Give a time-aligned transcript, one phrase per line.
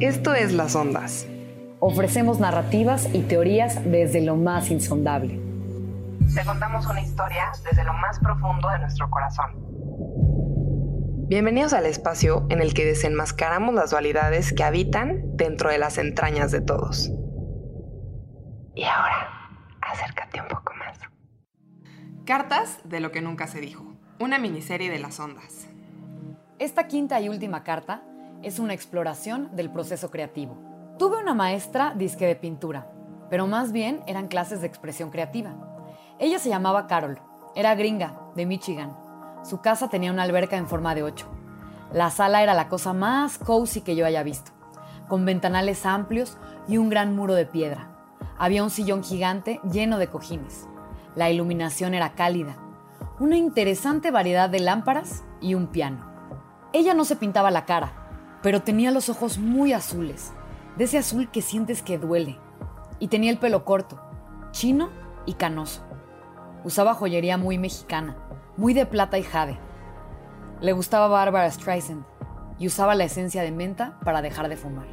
[0.00, 1.24] Esto es Las Ondas.
[1.78, 5.40] Ofrecemos narrativas y teorías desde lo más insondable.
[6.34, 9.52] Te contamos una historia desde lo más profundo de nuestro corazón.
[11.28, 16.50] Bienvenidos al espacio en el que desenmascaramos las dualidades que habitan dentro de las entrañas
[16.50, 17.12] de todos.
[18.74, 19.28] Y ahora,
[19.80, 20.98] acércate un poco más.
[22.26, 23.94] Cartas de lo que nunca se dijo.
[24.18, 25.68] Una miniserie de las ondas.
[26.58, 28.02] Esta quinta y última carta
[28.44, 30.56] es una exploración del proceso creativo.
[30.98, 32.90] Tuve una maestra disque de pintura,
[33.30, 35.54] pero más bien eran clases de expresión creativa.
[36.18, 37.18] Ella se llamaba Carol,
[37.56, 38.96] era gringa, de Michigan.
[39.42, 41.26] Su casa tenía una alberca en forma de ocho.
[41.92, 44.52] La sala era la cosa más cozy que yo haya visto,
[45.08, 46.36] con ventanales amplios
[46.68, 47.90] y un gran muro de piedra.
[48.38, 50.66] Había un sillón gigante lleno de cojines.
[51.14, 52.56] La iluminación era cálida,
[53.20, 56.12] una interesante variedad de lámparas y un piano.
[56.72, 58.03] Ella no se pintaba la cara,
[58.44, 60.34] pero tenía los ojos muy azules,
[60.76, 62.38] de ese azul que sientes que duele.
[62.98, 63.98] Y tenía el pelo corto,
[64.50, 64.90] chino
[65.24, 65.82] y canoso.
[66.62, 68.18] Usaba joyería muy mexicana,
[68.58, 69.58] muy de plata y jade.
[70.60, 72.04] Le gustaba Barbara Streisand
[72.58, 74.88] y usaba la esencia de menta para dejar de fumar.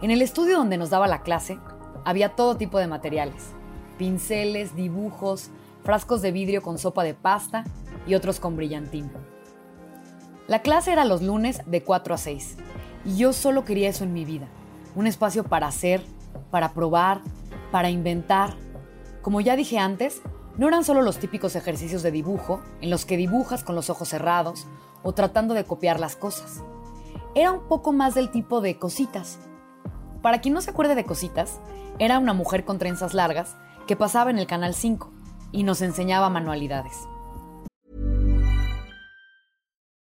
[0.00, 1.58] En el estudio donde nos daba la clase,
[2.06, 3.52] había todo tipo de materiales,
[3.98, 5.50] pinceles, dibujos,
[5.84, 7.64] frascos de vidrio con sopa de pasta
[8.06, 9.12] y otros con brillantín.
[10.48, 12.56] La clase era los lunes de 4 a 6
[13.04, 14.48] y yo solo quería eso en mi vida,
[14.94, 16.02] un espacio para hacer,
[16.50, 17.20] para probar,
[17.70, 18.54] para inventar.
[19.20, 20.22] Como ya dije antes,
[20.56, 24.08] no eran solo los típicos ejercicios de dibujo, en los que dibujas con los ojos
[24.08, 24.66] cerrados
[25.02, 26.62] o tratando de copiar las cosas.
[27.34, 29.40] Era un poco más del tipo de cositas.
[30.22, 31.60] Para quien no se acuerde de cositas,
[31.98, 33.54] era una mujer con trenzas largas
[33.86, 35.10] que pasaba en el Canal 5
[35.52, 37.06] y nos enseñaba manualidades.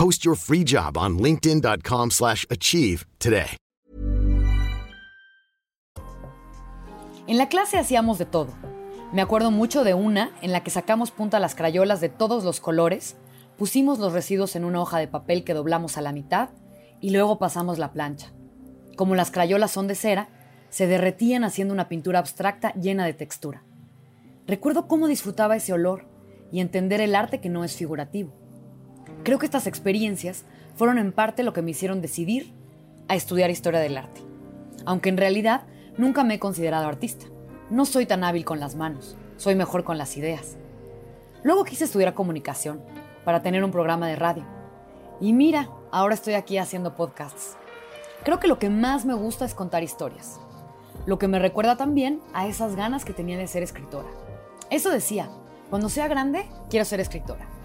[0.00, 3.58] Post your free job on linkedin.com/achieve today.
[7.26, 8.48] En la clase hacíamos de todo.
[9.12, 12.60] Me acuerdo mucho de una en la que sacamos punta las crayolas de todos los
[12.60, 13.18] colores,
[13.58, 16.48] pusimos los residuos en una hoja de papel que doblamos a la mitad
[17.02, 18.32] y luego pasamos la plancha.
[18.96, 20.30] Como las crayolas son de cera,
[20.70, 23.64] se derretían haciendo una pintura abstracta llena de textura.
[24.46, 26.06] Recuerdo cómo disfrutaba ese olor
[26.50, 28.39] y entender el arte que no es figurativo.
[29.22, 30.44] Creo que estas experiencias
[30.76, 32.54] fueron en parte lo que me hicieron decidir
[33.08, 34.22] a estudiar historia del arte.
[34.86, 35.62] Aunque en realidad
[35.98, 37.26] nunca me he considerado artista.
[37.68, 40.56] No soy tan hábil con las manos, soy mejor con las ideas.
[41.42, 42.80] Luego quise estudiar comunicación
[43.24, 44.44] para tener un programa de radio.
[45.20, 47.56] Y mira, ahora estoy aquí haciendo podcasts.
[48.24, 50.40] Creo que lo que más me gusta es contar historias.
[51.04, 54.08] Lo que me recuerda también a esas ganas que tenía de ser escritora.
[54.70, 55.30] Eso decía,
[55.68, 57.59] cuando sea grande, quiero ser escritora.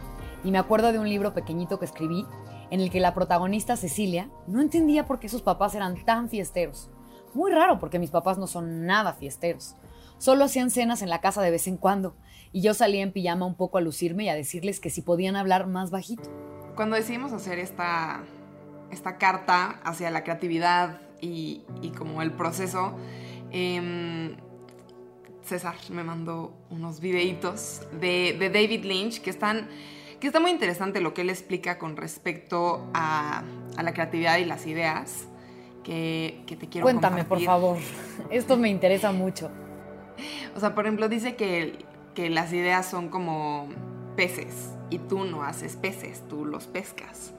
[0.46, 2.24] Y me acuerdo de un libro pequeñito que escribí
[2.70, 6.92] en el que la protagonista, Cecilia, no entendía por qué sus papás eran tan fiesteros.
[7.34, 9.76] Muy raro porque mis papás no son nada fiesteros.
[10.20, 12.16] Solo hacían cenas en la casa de vez en cuando
[12.52, 15.36] y yo salía en pijama un poco a lucirme y a decirles que si podían
[15.36, 16.30] hablar más bajito.
[16.76, 18.22] Cuando decidimos hacer esta,
[18.92, 21.64] esta carta hacia la creatividad y,
[21.98, 22.96] como el proceso,
[23.52, 24.38] eh,
[25.42, 29.68] César me mandó unos videitos de, de, David Lynch que están
[30.20, 33.44] que está muy interesante lo que él explica con respecto a,
[33.78, 35.28] a la creatividad y las ideas
[35.84, 37.78] que, que te quiero Cuéntame, por favor.
[38.30, 39.52] Esto me interesa mucho.
[40.56, 43.70] O sea, por ejemplo, dice que, que las ideas son como
[44.16, 47.34] peces y tú no haces peces, tú los pescas.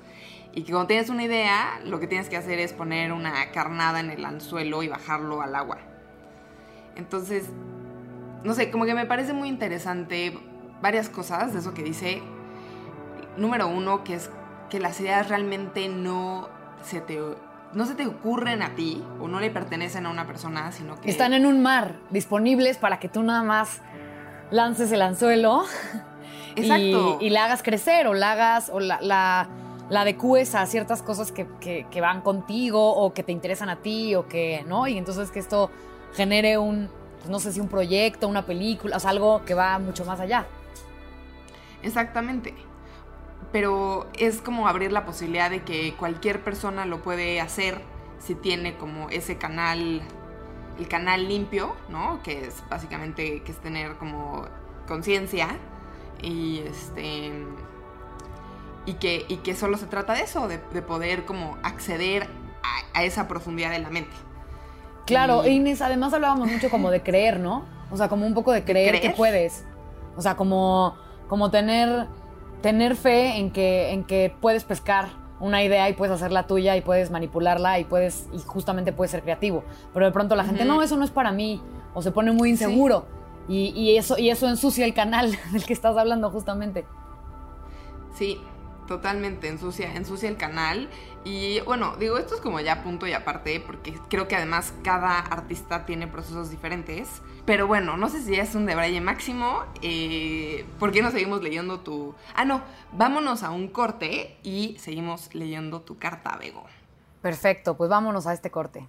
[0.53, 4.00] Y que cuando tienes una idea, lo que tienes que hacer es poner una carnada
[4.00, 5.78] en el anzuelo y bajarlo al agua.
[6.97, 7.50] Entonces,
[8.43, 10.38] no sé, como que me parece muy interesante
[10.81, 12.23] varias cosas de eso que dice.
[13.37, 14.31] Número uno, que es
[14.71, 16.49] que las ideas realmente no
[16.83, 17.21] se te,
[17.73, 21.11] no se te ocurren a ti o no le pertenecen a una persona, sino que...
[21.11, 23.81] Están en un mar, disponibles para que tú nada más
[24.50, 25.65] lances el anzuelo
[26.56, 27.19] Exacto.
[27.21, 29.49] Y, y la hagas crecer o la hagas o la, la,
[29.91, 33.77] la adecues a ciertas cosas que, que, que van contigo o que te interesan a
[33.77, 34.88] ti o que, ¿no?
[34.88, 35.71] Y entonces que esto
[36.15, 36.88] genere un,
[37.19, 40.19] pues no sé si un proyecto, una película, o sea, algo que va mucho más
[40.19, 40.47] allá.
[41.83, 42.55] Exactamente.
[43.52, 47.81] Pero es como abrir la posibilidad de que cualquier persona lo puede hacer
[48.19, 50.02] si tiene como ese canal
[50.78, 52.20] el canal limpio, ¿no?
[52.22, 54.46] Que es básicamente que es tener como
[54.87, 55.48] conciencia
[56.22, 57.32] y este
[58.84, 62.28] y que, y que solo se trata de eso, de, de poder como acceder
[62.62, 64.14] a, a, esa profundidad de la mente.
[65.06, 65.50] Claro, y...
[65.50, 67.64] Inés, además hablábamos mucho como de creer, ¿no?
[67.90, 69.02] O sea, como un poco de creer, ¿Creer?
[69.02, 69.64] que puedes.
[70.16, 70.96] O sea, como,
[71.28, 72.06] como tener,
[72.62, 75.08] tener fe en que, en que puedes pescar
[75.38, 79.23] una idea y puedes hacerla tuya y puedes manipularla y puedes y justamente puedes ser
[79.23, 79.64] creativo.
[79.93, 80.76] Pero de pronto la gente, uh -huh.
[80.76, 81.61] no, eso no es para mí,
[81.94, 83.06] o se pone muy inseguro.
[83.06, 83.14] Sí.
[83.49, 86.87] Y, y, eso, y eso ensucia el canal del que estás hablando justamente.
[88.14, 88.41] Sí,
[88.87, 90.88] totalmente, ensucia, ensucia el canal.
[91.25, 95.19] Y bueno, digo, esto es como ya punto y aparte, porque creo que además cada
[95.19, 97.20] artista tiene procesos diferentes.
[97.46, 99.62] Pero bueno, no sé si ya es un debraye máximo.
[99.81, 102.14] Eh, ¿Por qué no seguimos leyendo tu...?
[102.34, 102.60] Ah, no,
[102.93, 106.64] vámonos a un corte y seguimos leyendo tu carta, Bego.
[107.22, 108.88] Perfecto, pues vámonos a este corte.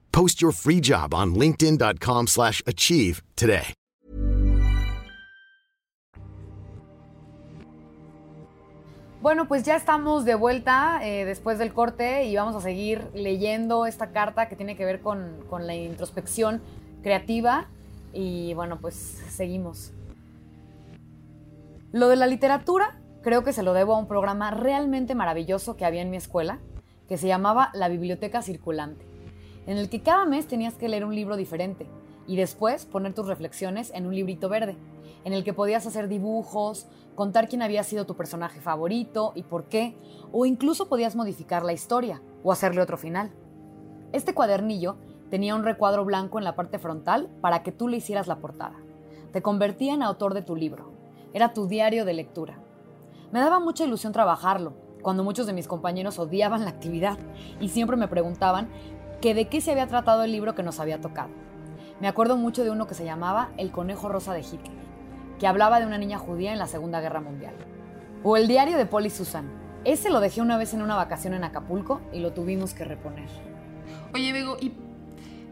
[0.11, 3.73] Post your free job on linkedin.com/achieve slash achieve today.
[9.21, 13.85] Bueno, pues ya estamos de vuelta eh, después del corte y vamos a seguir leyendo
[13.85, 16.59] esta carta que tiene que ver con, con la introspección
[17.03, 17.67] creativa
[18.13, 19.93] y bueno, pues seguimos.
[21.91, 25.85] Lo de la literatura creo que se lo debo a un programa realmente maravilloso que
[25.85, 26.57] había en mi escuela
[27.07, 29.10] que se llamaba La Biblioteca Circulante
[29.65, 31.87] en el que cada mes tenías que leer un libro diferente
[32.27, 34.77] y después poner tus reflexiones en un librito verde,
[35.23, 39.65] en el que podías hacer dibujos, contar quién había sido tu personaje favorito y por
[39.65, 39.95] qué,
[40.31, 43.31] o incluso podías modificar la historia o hacerle otro final.
[44.13, 44.97] Este cuadernillo
[45.29, 48.75] tenía un recuadro blanco en la parte frontal para que tú le hicieras la portada.
[49.31, 50.91] Te convertía en autor de tu libro.
[51.33, 52.59] Era tu diario de lectura.
[53.31, 57.17] Me daba mucha ilusión trabajarlo, cuando muchos de mis compañeros odiaban la actividad
[57.59, 58.67] y siempre me preguntaban
[59.21, 61.29] que de qué se había tratado el libro que nos había tocado.
[61.99, 64.81] Me acuerdo mucho de uno que se llamaba El conejo rosa de Hitler,
[65.39, 67.53] que hablaba de una niña judía en la Segunda Guerra Mundial.
[68.23, 69.45] O el diario de Polly Susan.
[69.83, 73.29] Ese lo dejé una vez en una vacación en Acapulco y lo tuvimos que reponer.
[74.13, 74.33] Oye,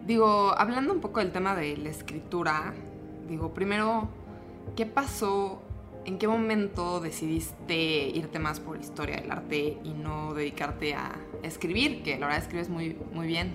[0.06, 2.74] digo, hablando un poco del tema de la escritura,
[3.28, 4.10] digo, primero,
[4.76, 5.62] ¿qué pasó?
[6.06, 12.04] ¿En qué momento decidiste irte más por historia del arte y no dedicarte a escribir?
[12.04, 13.54] Que la verdad escribes muy, muy bien.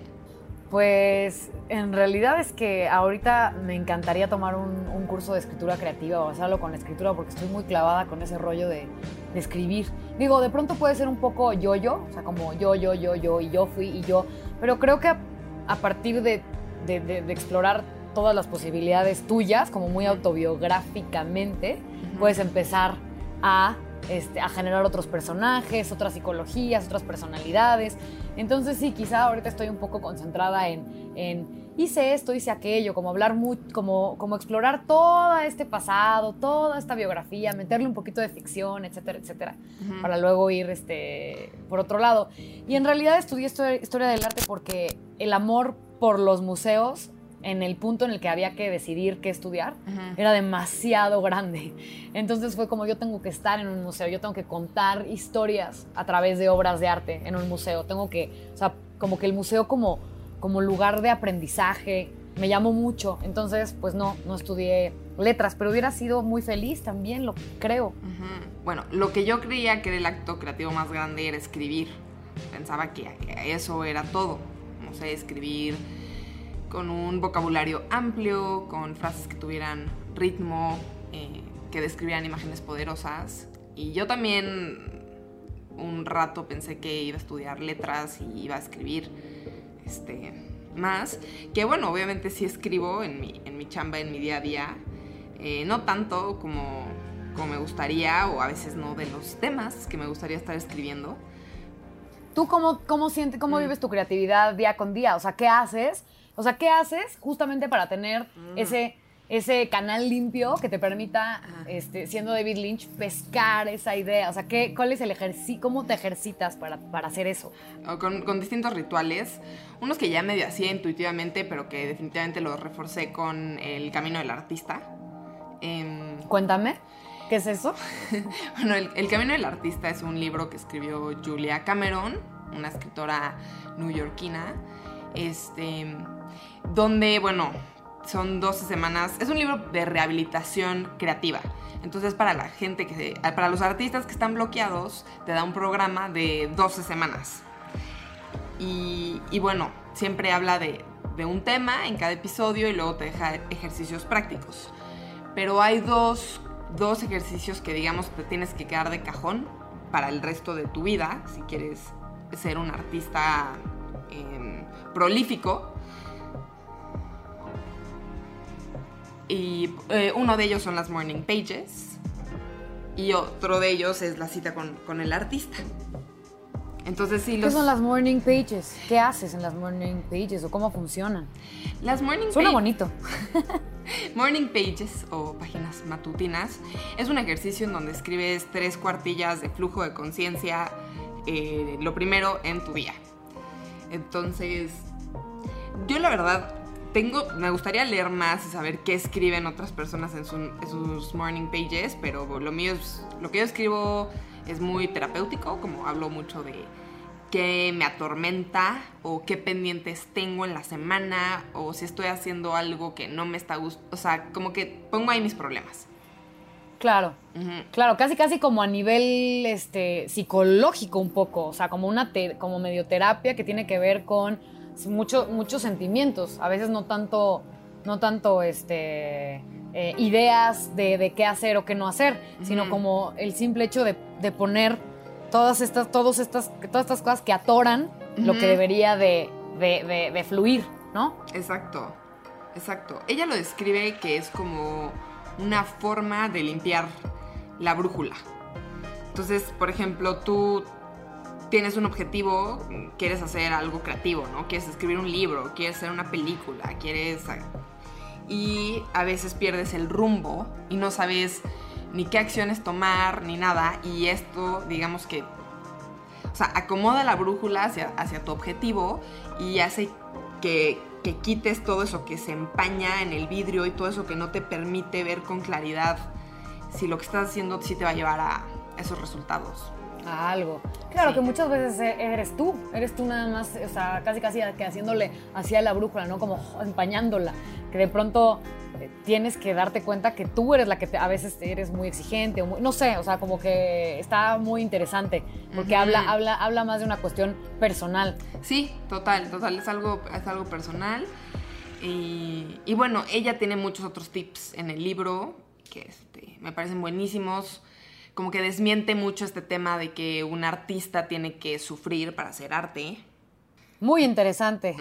[0.69, 6.21] Pues en realidad es que ahorita me encantaría tomar un, un, curso de escritura creativa
[6.21, 8.87] o hacerlo con la escritura porque estoy muy clavada con ese rollo de,
[9.33, 9.85] de escribir.
[10.17, 13.41] Digo, de pronto puede ser un poco yo-yo, o sea, como yo, yo, yo, yo,
[13.41, 14.25] y yo fui y yo,
[14.59, 15.19] pero creo que a,
[15.67, 16.41] a partir de,
[16.87, 17.83] de, de, explorar
[18.13, 21.77] todas las posibilidades tuyas, como muy autobiográficamente,
[22.15, 22.19] -huh.
[22.19, 22.95] puedes empezar
[23.41, 23.75] a
[24.09, 27.97] este, a generar otros personajes, otras psicologías, otras personalidades.
[28.37, 30.85] Entonces sí, quizá ahorita estoy un poco concentrada en,
[31.15, 36.77] en hice esto, hice aquello, como hablar, muy, como, como explorar todo este pasado, toda
[36.77, 40.01] esta biografía, meterle un poquito de ficción, etcétera, etcétera, uh -huh.
[40.01, 42.29] para luego ir este, por otro lado.
[42.67, 43.47] Y en realidad estudié
[43.81, 47.09] historia del arte porque el amor por los museos
[47.45, 49.75] en el punto en el que había que decidir qué estudiar,
[50.17, 51.73] era demasiado grande.
[52.13, 55.87] Entonces fue como yo tengo que estar en un museo, yo tengo que contar historias
[55.93, 59.27] a través de obras de arte en un museo, tengo que, o sea, como que
[59.27, 59.99] el museo como,
[60.39, 62.09] como lugar de aprendizaje
[62.39, 63.19] me llamó mucho.
[63.21, 67.93] Entonces, pues no, no estudié letras, pero hubiera sido muy feliz también, lo creo.
[68.63, 71.89] Bueno, lo que yo creía que era el acto creativo más grande era escribir.
[72.51, 74.39] Pensaba que eso era todo,
[74.83, 75.75] no sé, escribir
[76.75, 80.77] con un vocabulario amplio, con frases que tuvieran ritmo,
[81.13, 81.41] eh,
[81.71, 83.47] que describieran imágenes poderosas.
[83.77, 85.05] Y yo también
[85.69, 89.09] un rato pensé que iba a estudiar letras y iba a escribir
[89.85, 90.33] este,
[90.75, 91.17] más.
[91.53, 94.77] Que bueno, obviamente sí escribo en mi, en mi chamba, en mi día a día.
[95.39, 96.87] Eh, no tanto como,
[97.35, 101.15] como me gustaría, o a veces no de los temas que me gustaría estar escribiendo.
[102.33, 103.61] ¿Tú cómo, cómo sientes, cómo mm.
[103.61, 105.15] vives tu creatividad día con día?
[105.15, 106.03] O sea, ¿qué haces?
[106.35, 108.57] O sea, ¿qué haces justamente para tener mm.
[108.57, 108.95] ese,
[109.29, 114.29] ese canal limpio que te permita, este, siendo David Lynch, pescar esa idea?
[114.29, 115.61] O sea, ¿qué, ¿cuál es el ejercicio?
[115.61, 117.53] ¿Cómo te ejercitas para, para hacer eso?
[117.99, 119.39] Con, con, distintos rituales,
[119.81, 124.29] unos que ya medio hacía intuitivamente, pero que definitivamente los reforcé con el camino del
[124.29, 124.81] artista.
[125.61, 126.75] Eh, Cuéntame.
[127.29, 127.73] ¿Qué es eso?
[128.57, 132.19] bueno, el, el, Camino del Artista es un libro que escribió Julia Cameron,
[132.55, 133.35] una escritora
[133.77, 134.53] newyorkina,
[135.15, 135.97] este,
[136.73, 137.51] donde, bueno,
[138.05, 139.15] son 12 semanas.
[139.19, 141.39] Es un libro de rehabilitación creativa.
[141.83, 146.09] Entonces, para la gente que, para los artistas que están bloqueados, te da un programa
[146.09, 147.43] de 12 semanas.
[148.57, 150.83] Y, bueno, siempre habla de,
[151.17, 154.71] de un tema en cada episodio y luego te deja ejercicios prácticos.
[155.35, 156.39] Pero hay dos
[156.77, 159.47] dos ejercicios que digamos te tienes que quedar de cajón
[159.91, 161.93] para el resto de tu vida, si quieres
[162.35, 163.53] ser un artista
[164.09, 165.74] eh, prolífico.
[169.27, 171.97] Y eh, uno de ellos son las morning pages
[172.95, 175.57] y otro de ellos es la cita con, con el artista.
[176.85, 177.45] Entonces sí, los...
[177.45, 178.77] ¿Qué son las morning pages?
[178.87, 181.27] ¿Qué haces en las morning pages o cómo funcionan?
[181.81, 182.91] Las morning Suena bonito.
[184.15, 186.59] morning pages o páginas matutinas
[186.97, 190.71] es un ejercicio en donde escribes tres cuartillas de flujo de conciencia,
[191.25, 192.93] eh, lo primero en tu día.
[193.91, 194.71] Entonces,
[195.87, 196.53] yo la verdad
[196.95, 201.47] tengo, me gustaría leer más y saber qué escriben otras personas en, en sus morning
[201.47, 204.09] pages, pero lo mío es, lo que yo escribo
[204.47, 206.53] es muy terapéutico, como hablo mucho de
[207.31, 212.95] qué me atormenta o qué pendientes tengo en la semana o si estoy haciendo algo
[212.95, 215.87] que no me está gustando, o sea, como que pongo ahí mis problemas.
[216.79, 217.13] Claro,
[217.71, 222.59] claro, casi casi como a nivel este, psicológico un poco, o sea, como una como
[222.59, 224.39] medioterapia que tiene que ver con
[224.87, 227.41] mucho, muchos sentimientos, a veces no tanto,
[227.85, 229.41] no tanto este,
[229.73, 233.95] eh, ideas de, qué hacer o qué no hacer, sino como el simple hecho de,
[234.31, 234.77] poner
[235.31, 239.29] todas estas, todas estas, todas estas cosas que atoran lo que debería de,
[240.27, 240.63] fluir,
[240.93, 241.15] ¿no?
[241.33, 241.93] Exacto,
[242.55, 242.99] exacto.
[243.07, 244.91] Ella lo describe que es como
[245.39, 246.87] una forma de limpiar
[247.59, 248.15] la brújula.
[249.09, 250.63] Entonces, por ejemplo, tú
[251.49, 252.59] tienes un objetivo,
[252.97, 254.47] quieres hacer algo creativo, ¿no?
[254.47, 257.23] Quieres escribir un libro, quieres hacer una película, quieres
[258.27, 261.41] y a veces pierdes el rumbo y no sabes
[261.93, 267.63] ni qué acciones tomar ni nada y esto digamos que o sea, acomoda la brújula
[267.63, 268.99] hacia, tu objetivo
[269.39, 269.89] y hace
[270.41, 274.15] que, que, quites todo eso que se empaña en el vidrio y todo eso que
[274.15, 275.97] no te permite ver con claridad
[276.75, 278.43] si lo que estás haciendo sí te va a llevar a
[278.77, 279.71] esos resultados.
[280.05, 280.61] A algo.
[280.91, 284.39] Claro que muchas veces e, eres tú, eres tú nada más, o sea, casi casi
[284.57, 286.19] que haciéndole hacia la brújula, ¿no?
[286.19, 287.33] Como empañándola
[287.71, 288.39] que de pronto
[288.79, 292.41] eh, tienes que darte cuenta que tú eres la que a veces eres muy exigente,
[292.41, 295.23] o no sé, o sea, como que está muy interesante,
[295.55, 298.17] porque habla, habla, habla más de una cuestión personal.
[298.41, 301.05] Sí, total, total, es algo, es algo personal.
[301.81, 305.35] Y, y bueno, ella tiene muchos otros tips en el libro
[305.69, 307.61] que este, me parecen buenísimos
[308.15, 312.53] como que desmiente mucho este tema de que un artista tiene que sufrir para hacer
[312.53, 312.97] arte.
[313.81, 314.75] Muy interesante,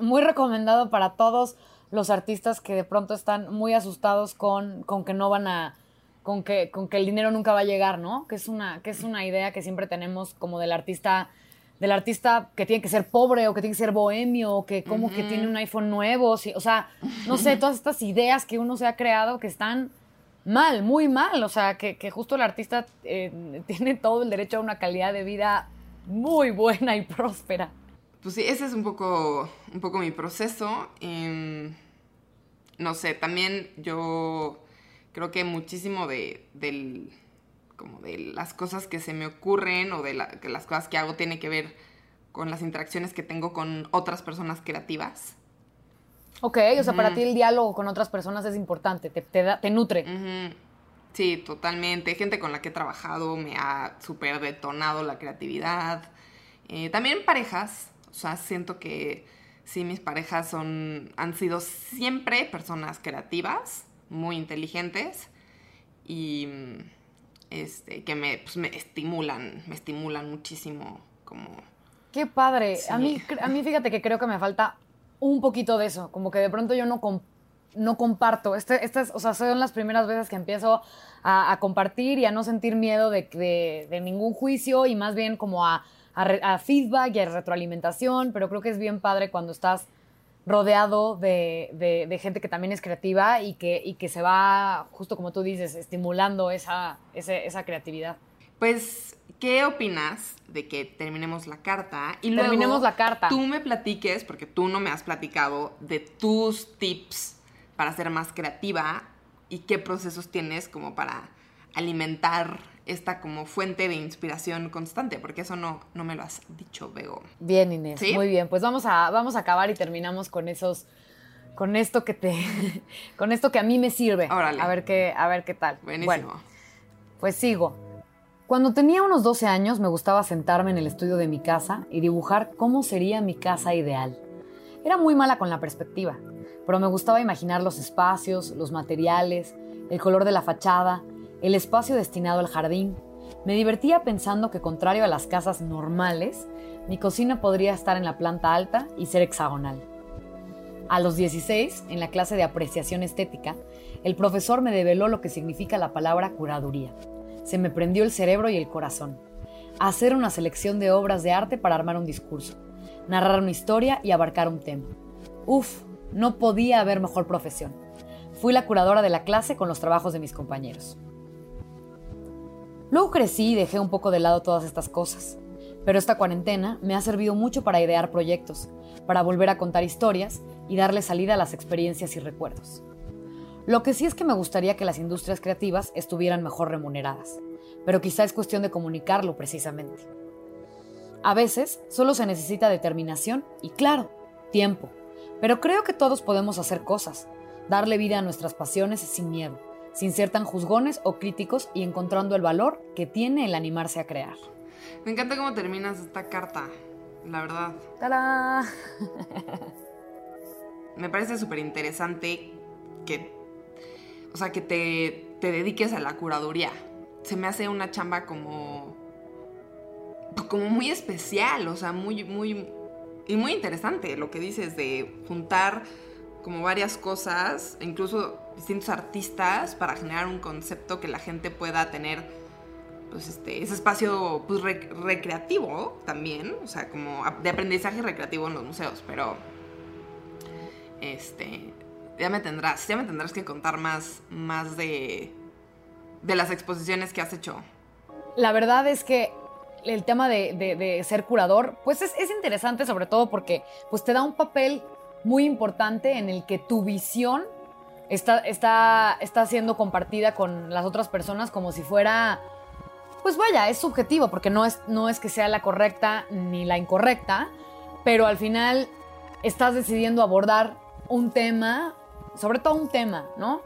[0.00, 1.56] muy recomendado para todos
[1.90, 5.74] los artistas que de pronto están muy asustados con, con que no van a,
[6.22, 8.26] con que, con que el dinero nunca va a llegar, ¿no?
[8.28, 11.30] Que es una, que es una idea que siempre tenemos como del artista,
[11.80, 14.84] del artista que tiene que ser pobre o que tiene que ser bohemio o que
[14.84, 16.88] como que tiene un iPhone nuevo, o sea,
[17.26, 19.90] no sé, todas estas ideas que uno se ha creado que están
[20.48, 24.60] mal, muy mal, o sea, que, justo el artista eh, tiene todo el derecho a
[24.60, 25.68] una calidad de vida
[26.06, 27.70] muy buena y próspera
[28.28, 30.90] pues sí, ese es un poco, un poco mi proceso.
[31.00, 31.74] Em,
[32.76, 34.62] no sé, también yo
[35.12, 36.46] creo que muchísimo de,
[37.76, 41.38] como de las cosas que se me ocurren o de las cosas que hago tiene
[41.38, 41.74] que ver
[42.32, 45.37] con las interacciones que tengo con otras personas creativas.
[46.40, 50.04] Ok, o sea, para ti el diálogo con otras personas es importante, te, te, nutre.
[51.12, 52.14] Sí, totalmente.
[52.14, 56.04] Gente con la que he trabajado me ha súper detonado la creatividad.
[56.68, 59.26] Eh, también parejas, o sea, siento que
[59.64, 65.28] sí, mis parejas son, han sido siempre personas creativas, muy inteligentes
[66.06, 66.48] y
[67.50, 71.56] este, que me, pues, me estimulan, me estimulan muchísimo como...
[72.12, 72.78] Qué padre.
[72.88, 74.76] A, mí, a mí fíjate que creo que me falta
[75.20, 77.00] un poquito de eso, como que de pronto yo no,
[77.74, 78.54] no comparto.
[78.54, 80.82] Este, estas, o sea, son las primeras veces que empiezo
[81.22, 85.66] a, compartir y a no sentir miedo de, de ningún juicio y más bien como
[85.66, 85.84] a
[86.18, 89.86] a, feedback y a retroalimentación, pero creo que es bien padre cuando estás
[90.46, 91.70] rodeado de,
[92.08, 95.42] de- gente que también es creativa y que, y que se va, justo como tú
[95.42, 98.16] dices, estimulando esa, ese- esa creatividad.
[98.58, 102.18] Pues, ¿qué opinas de que terminemos la carta?
[102.22, 103.28] Y luego Terminemos la carta.
[103.28, 107.36] Tú me platiques, porque tú no me has platicado de tus tips
[107.76, 109.04] para ser más creativa
[109.48, 111.30] y qué procesos tienes como para
[111.74, 116.90] alimentar esta como fuente de inspiración constante, porque eso no, no me lo has dicho,
[116.92, 117.22] Bego.
[117.38, 118.14] Bien, Inés, ¿Sí?
[118.14, 118.48] muy bien.
[118.48, 120.86] Pues vamos a, vamos a acabar y terminamos con esos,
[121.54, 122.34] con esto que te,
[123.16, 124.28] con esto que a mí me sirve.
[124.30, 124.60] Órale.
[124.60, 125.78] A ver qué, a ver qué tal.
[125.82, 126.06] Buenísimo.
[126.06, 126.40] Bueno,
[127.20, 127.87] pues sigo.
[128.48, 132.00] Cuando tenía unos 12 años me gustaba sentarme en el estudio de mi casa y
[132.00, 134.18] dibujar cómo sería mi casa ideal.
[134.86, 136.16] Era muy mala con la perspectiva,
[136.64, 139.54] pero me gustaba imaginar los espacios, los materiales,
[139.90, 141.02] el color de la fachada,
[141.42, 142.96] el espacio destinado al jardín.
[143.44, 146.48] Me divertía pensando que contrario a las casas normales,
[146.88, 149.78] mi cocina podría estar en la planta alta y ser hexagonal.
[150.88, 153.56] A los 16, en la clase de apreciación estética,
[154.04, 156.94] el profesor me develó lo que significa la palabra curaduría.
[157.48, 159.18] Se me prendió el cerebro y el corazón.
[159.80, 162.58] Hacer una selección de obras de arte para armar un discurso,
[163.08, 164.84] narrar una historia y abarcar un tema.
[165.46, 165.80] Uf,
[166.12, 167.72] no podía haber mejor profesión.
[168.34, 170.98] Fui la curadora de la clase con los trabajos de mis compañeros.
[172.90, 175.38] Luego crecí y dejé un poco de lado todas estas cosas.
[175.86, 178.68] Pero esta cuarentena me ha servido mucho para idear proyectos,
[179.06, 182.82] para volver a contar historias y darle salida a las experiencias y recuerdos.
[183.68, 187.38] Lo que sí es que me gustaría que las industrias creativas estuvieran mejor remuneradas,
[187.84, 190.02] pero quizá es cuestión de comunicarlo precisamente.
[191.22, 194.10] A veces solo se necesita determinación y, claro,
[194.52, 194.88] tiempo,
[195.42, 197.28] pero creo que todos podemos hacer cosas,
[197.68, 199.58] darle vida a nuestras pasiones sin miedo,
[199.92, 204.06] sin ser tan juzgones o críticos y encontrando el valor que tiene el animarse a
[204.06, 204.36] crear.
[205.04, 206.70] Me encanta cómo terminas esta carta,
[207.26, 207.74] la verdad.
[208.00, 208.64] ¡Tarán!
[210.96, 212.50] Me parece súper interesante
[213.04, 213.36] que,
[214.32, 216.70] o sea, que te, te dediques a la curaduría.
[217.22, 218.96] Se me hace una chamba como,
[220.48, 222.68] como muy especial, o sea, muy, muy,
[223.26, 225.82] y muy interesante lo que dices de juntar
[226.42, 232.38] como varias cosas, incluso distintos artistas para generar un concepto que la gente pueda tener
[233.10, 238.54] pues este, ese espacio pues, rec- recreativo también, o sea, como de aprendizaje recreativo en
[238.54, 239.36] los museos, pero
[241.00, 241.72] este,
[242.18, 245.32] ya me tendrás, ya me tendrás que contar más, más de,
[246.22, 247.62] de las exposiciones que has hecho.
[248.36, 249.32] La verdad es que
[249.84, 254.12] el tema de, de- ser curador, pues es, es interesante sobre todo porque pues te
[254.12, 254.82] da un papel
[255.24, 257.44] muy importante en el que tu visión
[258.08, 262.40] está, está, está siendo compartida con las otras personas como si fuera,
[263.22, 266.78] pues vaya, es subjetivo porque no es, no es que sea la correcta ni la
[266.78, 267.48] incorrecta,
[268.04, 268.88] pero al final
[269.42, 270.74] estás decidiendo abordar
[271.08, 271.94] un tema,
[272.38, 273.60] sobre todo un tema, ¿no?